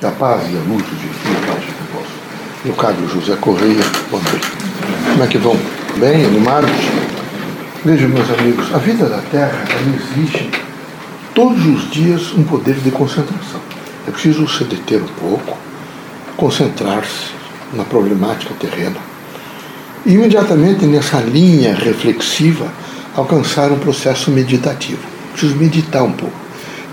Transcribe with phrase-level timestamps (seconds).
[0.00, 2.80] Que a paz e a luz de Jesus esteja convosco.
[2.80, 4.48] Caro José Correia, boa noite.
[5.10, 5.54] Como é que vão?
[5.98, 6.70] Bem, animados?
[7.84, 9.62] Vejam, meus amigos, a vida da Terra
[9.94, 10.50] exige
[11.34, 13.60] todos os dias um poder de concentração.
[14.08, 15.58] É preciso se deter um pouco,
[16.34, 17.34] concentrar-se
[17.74, 18.96] na problemática terrena
[20.06, 22.72] e imediatamente nessa linha reflexiva
[23.14, 25.02] alcançar um processo meditativo.
[25.32, 26.40] Preciso meditar um pouco.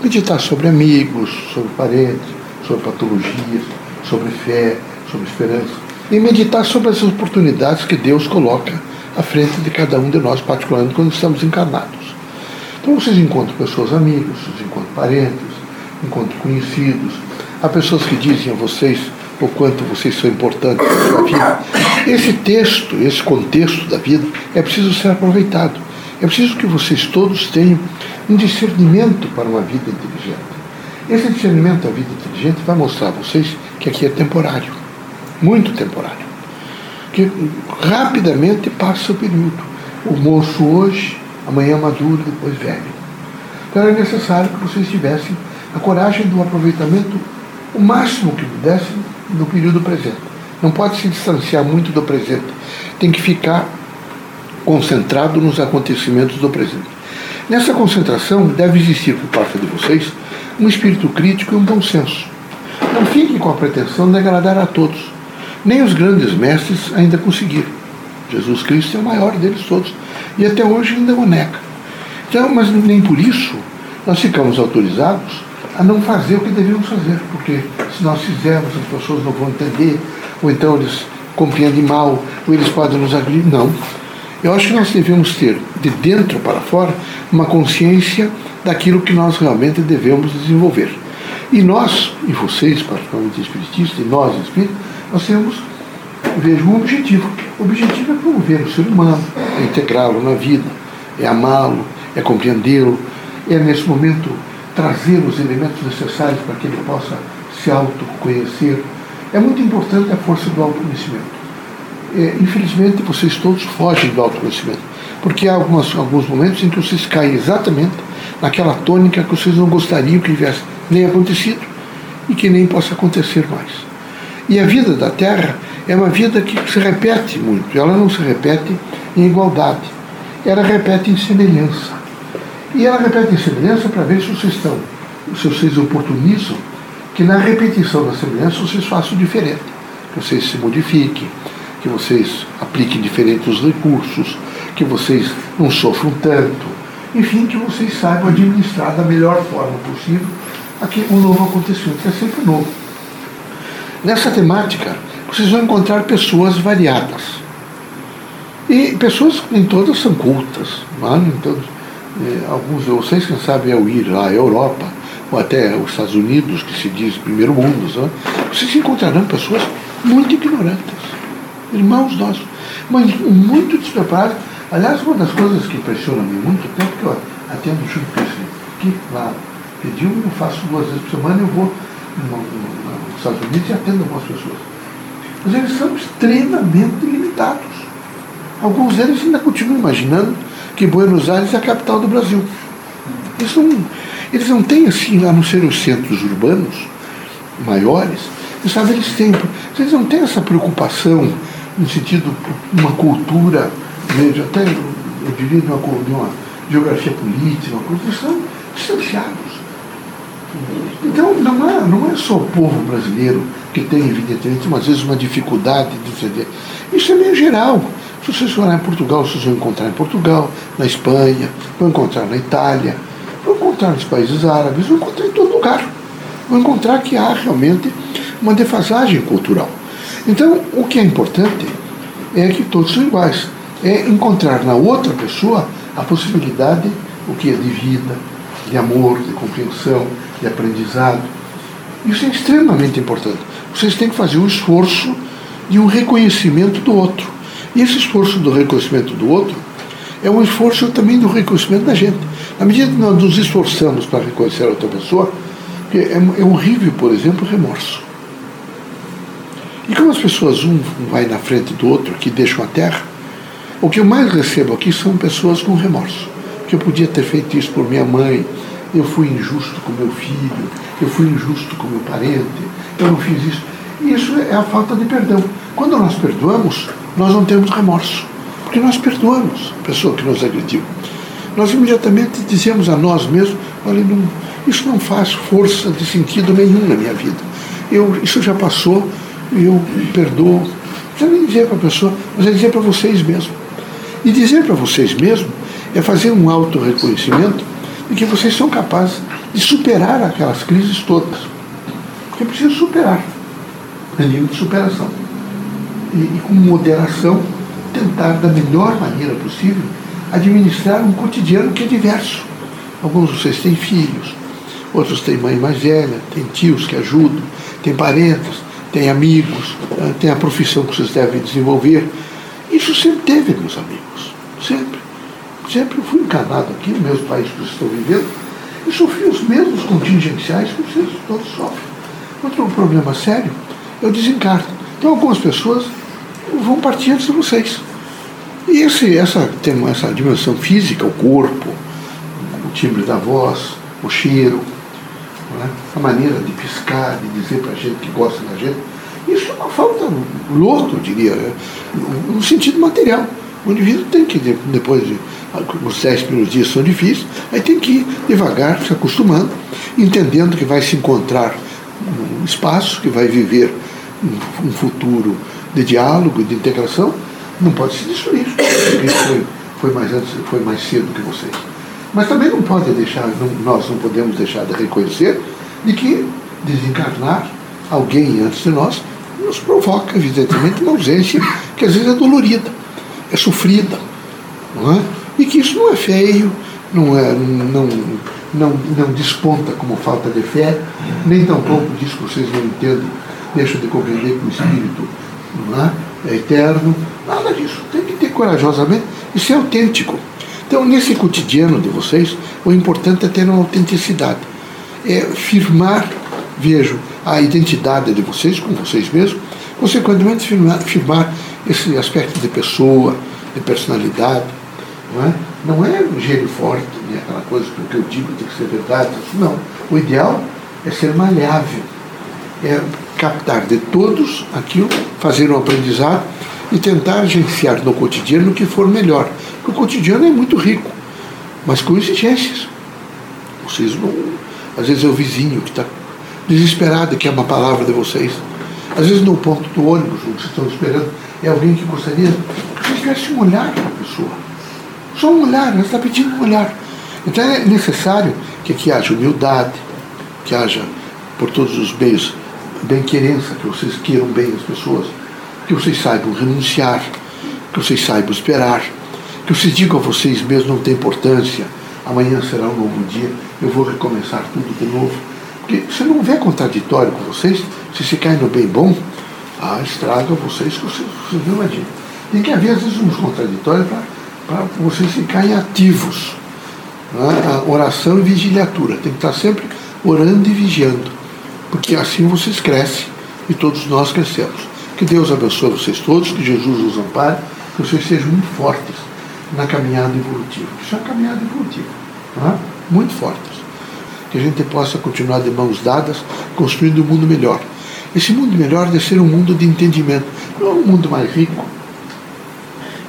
[0.02, 2.37] Meditar sobre amigos, sobre parentes,
[2.68, 3.64] sobre patologias,
[4.04, 4.76] sobre fé,
[5.10, 5.74] sobre esperança.
[6.10, 8.72] E meditar sobre as oportunidades que Deus coloca
[9.16, 12.14] à frente de cada um de nós, particularmente quando estamos encarnados.
[12.80, 15.48] Então vocês encontram pessoas amigas, vocês encontram parentes,
[16.04, 17.14] encontram conhecidos.
[17.62, 19.00] Há pessoas que dizem a vocês
[19.40, 21.58] o quanto vocês são importantes na vida.
[22.06, 25.80] Esse texto, esse contexto da vida é preciso ser aproveitado.
[26.20, 27.78] É preciso que vocês todos tenham
[28.28, 30.47] um discernimento para uma vida inteligente.
[31.08, 34.72] Esse discernimento da vida inteligente vai mostrar a vocês que aqui é temporário,
[35.40, 36.28] muito temporário.
[37.12, 37.30] Que
[37.80, 39.68] rapidamente passa o período.
[40.04, 42.98] O moço hoje, amanhã maduro, depois velho.
[43.70, 45.34] Então era necessário que vocês tivessem
[45.74, 47.18] a coragem do aproveitamento
[47.74, 48.96] o máximo que pudessem
[49.30, 50.16] no período presente.
[50.62, 52.46] Não pode se distanciar muito do presente.
[52.98, 53.66] Tem que ficar
[54.64, 56.88] concentrado nos acontecimentos do presente.
[57.48, 60.12] Nessa concentração deve existir por parte de vocês
[60.58, 62.26] um espírito crítico e um bom senso.
[62.94, 65.10] Não fiquem com a pretensão de agradar a todos.
[65.64, 67.68] Nem os grandes mestres ainda conseguiram.
[68.30, 69.92] Jesus Cristo é o maior deles todos
[70.36, 71.58] e até hoje ainda o nega.
[72.28, 73.54] Então, mas nem por isso
[74.06, 75.42] nós ficamos autorizados
[75.78, 77.60] a não fazer o que devemos fazer, porque
[77.96, 79.98] se nós fizermos as pessoas não vão entender,
[80.42, 81.06] ou então eles
[81.36, 83.46] compreendem mal, ou eles podem nos agredir.
[83.46, 83.72] Não.
[84.42, 86.94] Eu acho que nós devemos ter, de dentro para fora,
[87.32, 88.30] uma consciência
[88.64, 90.96] daquilo que nós realmente devemos desenvolver.
[91.52, 94.76] E nós, e vocês, particularmente espiritistas, e nós espíritas,
[95.12, 95.60] nós temos,
[96.36, 97.28] vejo, um objetivo.
[97.58, 99.24] O objetivo é promover o ser humano,
[99.60, 100.70] é integrá-lo na vida,
[101.18, 101.84] é amá-lo,
[102.14, 102.96] é compreendê-lo,
[103.50, 104.30] é nesse momento
[104.76, 107.18] trazer os elementos necessários para que ele possa
[107.60, 108.84] se autoconhecer.
[109.32, 111.37] É muito importante a força do autoconhecimento
[112.14, 114.80] é, infelizmente vocês todos fogem do autoconhecimento,
[115.22, 117.94] porque há algumas, alguns momentos em que vocês caem exatamente
[118.40, 120.60] naquela tônica que vocês não gostariam que tivesse
[120.90, 121.60] nem acontecido
[122.28, 123.70] e que nem possa acontecer mais.
[124.48, 128.22] E a vida da Terra é uma vida que se repete muito, ela não se
[128.22, 128.74] repete
[129.16, 129.90] em igualdade,
[130.44, 131.98] ela repete em semelhança.
[132.74, 134.78] E ela repete em semelhança para ver se vocês estão,
[135.34, 136.56] se vocês oportunizam
[137.14, 139.60] que na repetição da semelhança vocês façam diferente,
[140.14, 141.28] que vocês se modifiquem,
[141.82, 144.36] que vocês apliquem diferentes recursos,
[144.74, 146.66] que vocês não sofram tanto,
[147.14, 150.26] enfim, que vocês saibam administrar da melhor forma possível
[150.80, 152.68] aqui um novo acontecimento, que é sempre novo.
[154.04, 154.96] Nessa temática,
[155.26, 157.22] vocês vão encontrar pessoas variadas.
[158.68, 161.20] E pessoas nem todas são cultas, não é?
[161.42, 161.64] todos,
[162.20, 164.84] eh, alguns de vocês, quem sabe, ao ir à Europa,
[165.32, 168.54] ou até os Estados Unidos, que se diz primeiro mundo, é?
[168.54, 169.62] vocês encontrarão pessoas
[170.04, 171.17] muito ignorantes
[171.72, 172.42] irmãos nossos,
[172.90, 174.36] mas muito despreparados.
[174.70, 177.16] Aliás, uma das coisas que impressiona-me muito, tempo que eu
[177.50, 178.06] atendo o Chico
[178.76, 179.32] aqui, lá,
[179.82, 181.72] pediu, eu faço duas vezes por semana, eu vou
[182.30, 184.58] nos Estados Unidos e atendo algumas pessoas.
[185.44, 187.88] Mas eles são extremamente limitados.
[188.60, 190.34] Alguns deles ainda continuam imaginando
[190.76, 192.44] que Buenos Aires é a capital do Brasil.
[193.38, 193.84] Eles não,
[194.32, 196.74] eles não têm, assim, a não ser os centros urbanos
[197.64, 198.20] maiores,
[198.60, 199.32] eles, sabe, eles têm,
[199.78, 201.32] eles não têm essa preocupação
[201.78, 202.34] no sentido
[202.72, 203.70] uma cultura,
[204.16, 206.30] mesmo, até eu diria de uma, de uma
[206.70, 208.40] geografia política, uma coisa, eles são
[208.74, 209.58] distanciados.
[211.04, 215.16] Então não é, não é só o povo brasileiro que tem, evidentemente, umas vezes uma
[215.16, 216.48] dificuldade de entender.
[216.92, 217.80] Isso é meio geral.
[218.24, 222.36] Se vocês forem em Portugal, vocês vão encontrar em Portugal, na Espanha, vão encontrar na
[222.36, 222.96] Itália,
[223.44, 225.88] vão encontrar nos países árabes, vão encontrar em todo lugar.
[226.48, 227.92] Vão encontrar que há realmente
[228.40, 229.68] uma defasagem cultural.
[230.26, 231.66] Então, o que é importante
[232.34, 233.48] é que todos são iguais.
[233.82, 236.90] É encontrar na outra pessoa a possibilidade,
[237.28, 238.16] o que é de vida,
[238.70, 240.06] de amor, de compreensão,
[240.40, 241.22] de aprendizado.
[242.04, 243.38] Isso é extremamente importante.
[243.74, 245.14] Vocês têm que fazer um esforço
[245.70, 247.26] de um reconhecimento do outro.
[247.74, 249.54] E esse esforço do reconhecimento do outro
[250.22, 252.16] é um esforço também do reconhecimento da gente.
[252.58, 255.32] Na medida que nós nos esforçamos para reconhecer a outra pessoa,
[255.94, 258.07] é, é horrível, por exemplo, o remorso.
[259.88, 260.78] E como as pessoas, um
[261.10, 263.02] vai na frente do outro, que deixam a terra,
[263.80, 266.28] o que eu mais recebo aqui são pessoas com remorso.
[266.68, 268.44] Que eu podia ter feito isso por minha mãe,
[268.94, 270.50] eu fui injusto com meu filho,
[271.00, 272.44] eu fui injusto com meu parente,
[272.98, 273.62] eu não fiz isso.
[274.02, 275.42] Isso é a falta de perdão.
[275.74, 278.26] Quando nós perdoamos, nós não temos remorso,
[278.64, 280.82] porque nós perdoamos a pessoa que nos agrediu.
[281.56, 283.56] Nós imediatamente dizemos a nós mesmos:
[283.86, 284.22] olha, não,
[284.66, 287.36] isso não faz força de sentido nenhum na minha vida.
[287.90, 289.08] Eu, isso já passou,
[289.52, 289.80] eu
[290.12, 290.60] perdoo.
[290.60, 290.70] Não
[291.10, 293.50] precisa nem dizer para a pessoa, mas é dizer para vocês mesmos.
[294.24, 295.50] E dizer para vocês mesmos
[295.94, 297.64] é fazer um auto-reconhecimento
[298.08, 299.20] de que vocês são capazes
[299.52, 301.40] de superar aquelas crises todas.
[302.28, 303.22] Porque é preciso superar.
[304.18, 305.08] É nível de superação.
[306.14, 307.40] E, e com moderação,
[307.92, 309.82] tentar da melhor maneira possível
[310.32, 312.42] administrar um cotidiano que é diverso.
[313.02, 314.34] Alguns de vocês têm filhos,
[314.92, 317.40] outros têm mãe mais velha, têm tios que ajudam,
[317.82, 318.62] têm parentes,
[318.98, 322.04] têm amigos, né, têm a profissão que vocês devem desenvolver.
[322.70, 324.34] Isso sempre teve, meus amigos.
[324.60, 324.98] Sempre.
[325.72, 328.26] Sempre fui encarnado aqui no mesmo país que vocês estão vivendo
[328.86, 331.88] e sofri os mesmos contingenciais que vocês todos sofrem.
[332.40, 333.52] Quando tem um problema sério,
[334.02, 334.66] eu desencarno.
[334.98, 335.86] Então algumas pessoas
[336.64, 337.80] vão partir antes de vocês.
[338.66, 344.60] E esse, essa, tem essa dimensão física, o corpo, o timbre da voz, o cheiro,
[345.54, 345.70] né?
[345.94, 348.78] a maneira de piscar, de dizer para a gente que gosta da gente,
[349.26, 350.08] isso é uma falta
[350.50, 351.52] louca, eu diria, né?
[352.28, 353.26] no sentido material.
[353.66, 355.16] O indivíduo tem que, depois de
[355.84, 359.50] os dez primeiros dias são difíceis, aí tem que ir devagar, se acostumando,
[359.96, 361.54] entendendo que vai se encontrar
[362.40, 363.74] um espaço, que vai viver
[364.64, 365.36] um futuro
[365.74, 367.14] de diálogo, de integração,
[367.60, 368.46] não pode se destruir.
[368.46, 369.44] Foi,
[369.80, 371.52] foi, mais antes, foi mais cedo que vocês.
[372.14, 375.40] Mas também não pode deixar, não, nós não podemos deixar de reconhecer
[375.84, 376.26] de que
[376.64, 377.50] desencarnar
[377.90, 379.02] alguém antes de nós
[379.38, 381.40] nos provoca, evidentemente, uma ausência
[381.76, 382.70] que às vezes é dolorida,
[383.32, 383.98] é sofrida.
[384.74, 385.00] Não é?
[385.38, 386.50] E que isso não é feio,
[386.92, 387.88] não, é, não,
[388.54, 390.80] não, não desponta como falta de fé,
[391.26, 393.08] nem tampouco diz que vocês não entendem,
[393.54, 395.08] deixam de compreender que o Espírito
[395.70, 395.92] não é,
[396.28, 396.94] é eterno.
[397.26, 397.82] Nada disso.
[397.92, 399.04] Tem que ter corajosamente
[399.34, 400.18] e ser autêntico.
[400.68, 404.40] Então, nesse cotidiano de vocês, o importante é ter uma autenticidade.
[405.06, 406.06] É firmar,
[406.58, 409.40] vejo, a identidade de vocês, com vocês mesmos,
[409.80, 411.32] consequentemente firmar, firmar
[411.66, 413.16] esse aspecto de pessoa,
[413.54, 414.44] de personalidade.
[415.14, 415.34] Não é,
[415.64, 417.18] não é um gênio forte, né?
[417.24, 419.08] aquela coisa que o que eu digo tem que ser verdade.
[419.40, 419.58] Não.
[419.90, 420.38] O ideal
[420.84, 421.82] é ser maleável,
[422.62, 422.78] é
[423.16, 426.22] captar de todos aquilo, fazer um aprendizado
[426.70, 429.30] e tentar agenciar no cotidiano o que for melhor.
[429.68, 430.90] O cotidiano é muito rico,
[431.66, 432.66] mas com exigências.
[433.62, 434.12] Vocês não.
[434.78, 435.84] Às vezes é o vizinho que está
[436.48, 438.32] desesperado, que é uma palavra de vocês.
[438.96, 441.10] Às vezes no ponto do ônibus, onde vocês estão esperando,
[441.42, 444.30] é alguém que gostaria que vocês tivessem um olhar para a pessoa.
[445.18, 446.74] Só um olhar, ela está pedindo um olhar.
[447.26, 449.74] Então é necessário que aqui haja humildade,
[450.46, 450.82] que haja
[451.38, 452.32] por todos os meios
[452.84, 455.08] bem-querença, que vocês queiram bem as pessoas,
[455.66, 457.04] que vocês saibam renunciar,
[457.70, 458.82] que vocês saibam esperar,
[459.48, 461.64] que vocês digam a vocês mesmos não tem importância,
[462.04, 465.10] amanhã será um novo dia, eu vou recomeçar tudo de novo.
[465.60, 467.62] Porque se não houver contraditório com vocês,
[467.96, 468.94] se se caem no bem bom,
[469.58, 471.08] ah, estraga vocês que vocês
[471.46, 471.86] não imaginam.
[472.30, 473.86] Tem que haver, às vezes, uns contraditórios
[474.46, 476.34] para vocês ficarem ativos.
[477.14, 477.42] Né?
[477.46, 478.96] A oração e vigiliatura.
[478.96, 479.64] Tem que estar sempre
[480.04, 481.10] orando e vigiando.
[481.70, 483.06] Porque assim vocês crescem
[483.48, 484.60] e todos nós crescemos.
[484.98, 487.38] Que Deus abençoe vocês todos, que Jesus os ampare,
[487.76, 489.08] que vocês sejam muito fortes
[489.56, 490.68] na caminhada evolutiva.
[490.82, 491.88] Isso é uma caminhada evolutiva.
[492.36, 492.58] É?
[492.90, 493.58] Muito fortes.
[494.30, 496.18] Que a gente possa continuar de mãos dadas,
[496.54, 497.60] construindo um mundo melhor.
[498.14, 500.26] Esse mundo melhor deve ser um mundo de entendimento.
[500.60, 501.64] Não é um mundo mais rico,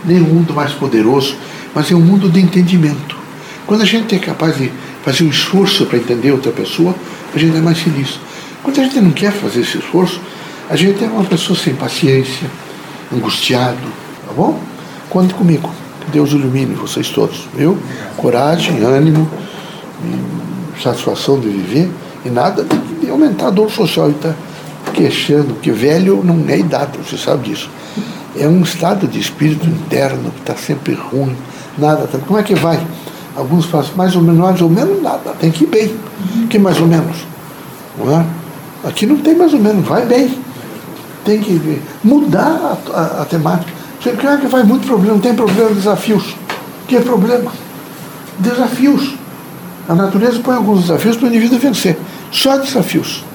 [0.05, 1.36] nem um mundo mais poderoso,
[1.74, 3.17] mas é um mundo de entendimento.
[3.65, 4.72] Quando a gente é capaz de
[5.03, 6.96] fazer um esforço para entender outra pessoa,
[7.34, 8.19] a gente é mais feliz.
[8.63, 10.19] Quando a gente não quer fazer esse esforço,
[10.69, 12.50] a gente é uma pessoa sem paciência,
[13.13, 13.77] angustiado,
[14.27, 14.62] tá bom?
[15.10, 15.69] Conte comigo.
[16.11, 17.77] Deus ilumine vocês todos, viu?
[18.17, 19.29] Coragem, ânimo,
[20.81, 21.89] satisfação de viver
[22.25, 22.65] e nada
[23.01, 24.33] de aumentar a dor social e tá
[24.93, 27.69] queixando, que velho não é idade, você sabe disso.
[28.37, 31.35] É um estado de espírito interno que está sempre ruim,
[31.77, 32.07] nada.
[32.07, 32.79] Tá, como é que vai?
[33.35, 35.95] Alguns falam mais ou menos, mais ou menos nada, tem que ir bem.
[36.49, 37.17] Que mais ou menos?
[37.97, 38.25] Não é?
[38.83, 40.37] Aqui não tem mais ou menos, vai bem.
[41.25, 43.78] Tem que mudar a, a, a temática.
[44.01, 46.36] Você que faz muito problema, tem problema, desafios.
[46.88, 47.51] Que é problema?
[48.39, 49.15] Desafios.
[49.88, 51.98] A natureza põe alguns desafios para o indivíduo vencer.
[52.32, 53.25] Só desafios.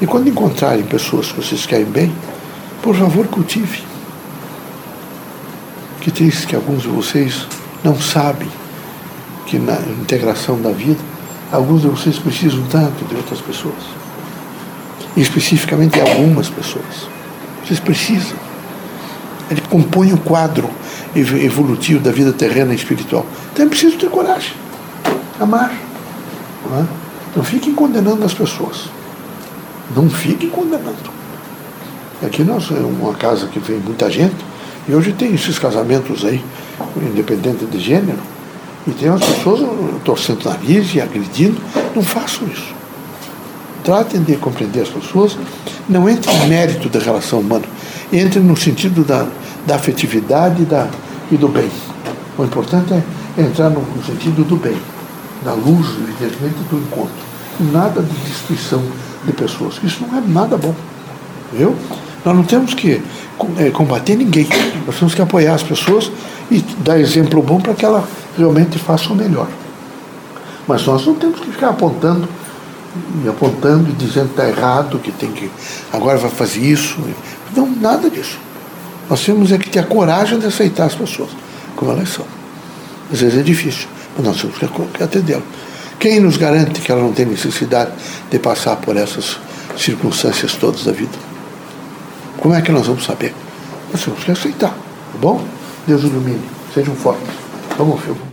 [0.00, 2.12] E quando encontrarem pessoas que vocês querem bem,
[2.82, 3.82] por favor, cultive.
[6.00, 7.46] Que triste que alguns de vocês
[7.84, 8.48] não sabem
[9.46, 11.00] que na integração da vida,
[11.50, 13.82] alguns de vocês precisam tanto de outras pessoas.
[15.16, 17.08] E especificamente algumas pessoas.
[17.64, 18.51] Vocês precisam.
[19.52, 20.68] Ele compõe o quadro
[21.14, 23.26] evolutivo da vida terrena e espiritual.
[23.52, 24.52] Então é preciso ter coragem.
[25.38, 25.72] Amar.
[26.68, 26.84] Não, é?
[27.36, 28.88] não fiquem condenando as pessoas.
[29.94, 31.10] Não fiquem condenando.
[32.24, 34.36] Aqui nós é uma casa que vem muita gente,
[34.88, 36.42] e hoje tem esses casamentos aí,
[36.96, 38.18] independente de gênero,
[38.86, 39.60] e tem as pessoas
[40.04, 41.60] torcendo nariz e agredindo.
[41.94, 42.74] Não façam isso.
[43.84, 45.36] Tratem de compreender as pessoas.
[45.88, 47.64] Não entrem no mérito da relação humana.
[48.12, 49.26] Entrem no sentido da,
[49.66, 50.88] da afetividade e, da,
[51.30, 51.70] e do bem.
[52.38, 54.76] O importante é entrar no, sentido do bem,
[55.44, 57.32] da luz, evidentemente, do encontro.
[57.72, 58.82] Nada de destruição
[59.24, 59.78] de pessoas.
[59.82, 60.74] Isso não é nada bom.
[61.52, 61.76] Viu?
[62.24, 63.02] Nós não temos que
[63.58, 64.48] é, combater ninguém.
[64.86, 66.10] Nós temos que apoiar as pessoas
[66.50, 69.48] e dar exemplo bom para que ela realmente faça o melhor.
[70.66, 72.28] Mas nós não temos que ficar apontando
[73.24, 75.50] e apontando e dizendo que está errado, que tem que
[75.92, 76.98] agora vai fazer isso.
[77.54, 78.38] Não, nada disso.
[79.08, 81.30] Nós temos é que ter a coragem de aceitar as pessoas
[81.76, 82.24] como elas são.
[83.12, 85.44] Às vezes é difícil, mas nós temos que atendê-las.
[85.98, 87.92] Quem nos garante que ela não tem necessidade
[88.30, 89.38] de passar por essas
[89.76, 91.16] circunstâncias todas da vida?
[92.38, 93.32] Como é que nós vamos saber?
[93.92, 95.44] Nós temos que aceitar, tá bom?
[95.86, 96.42] Deus ilumine.
[96.74, 97.28] Sejam fortes.
[97.78, 98.31] Vamos, filho.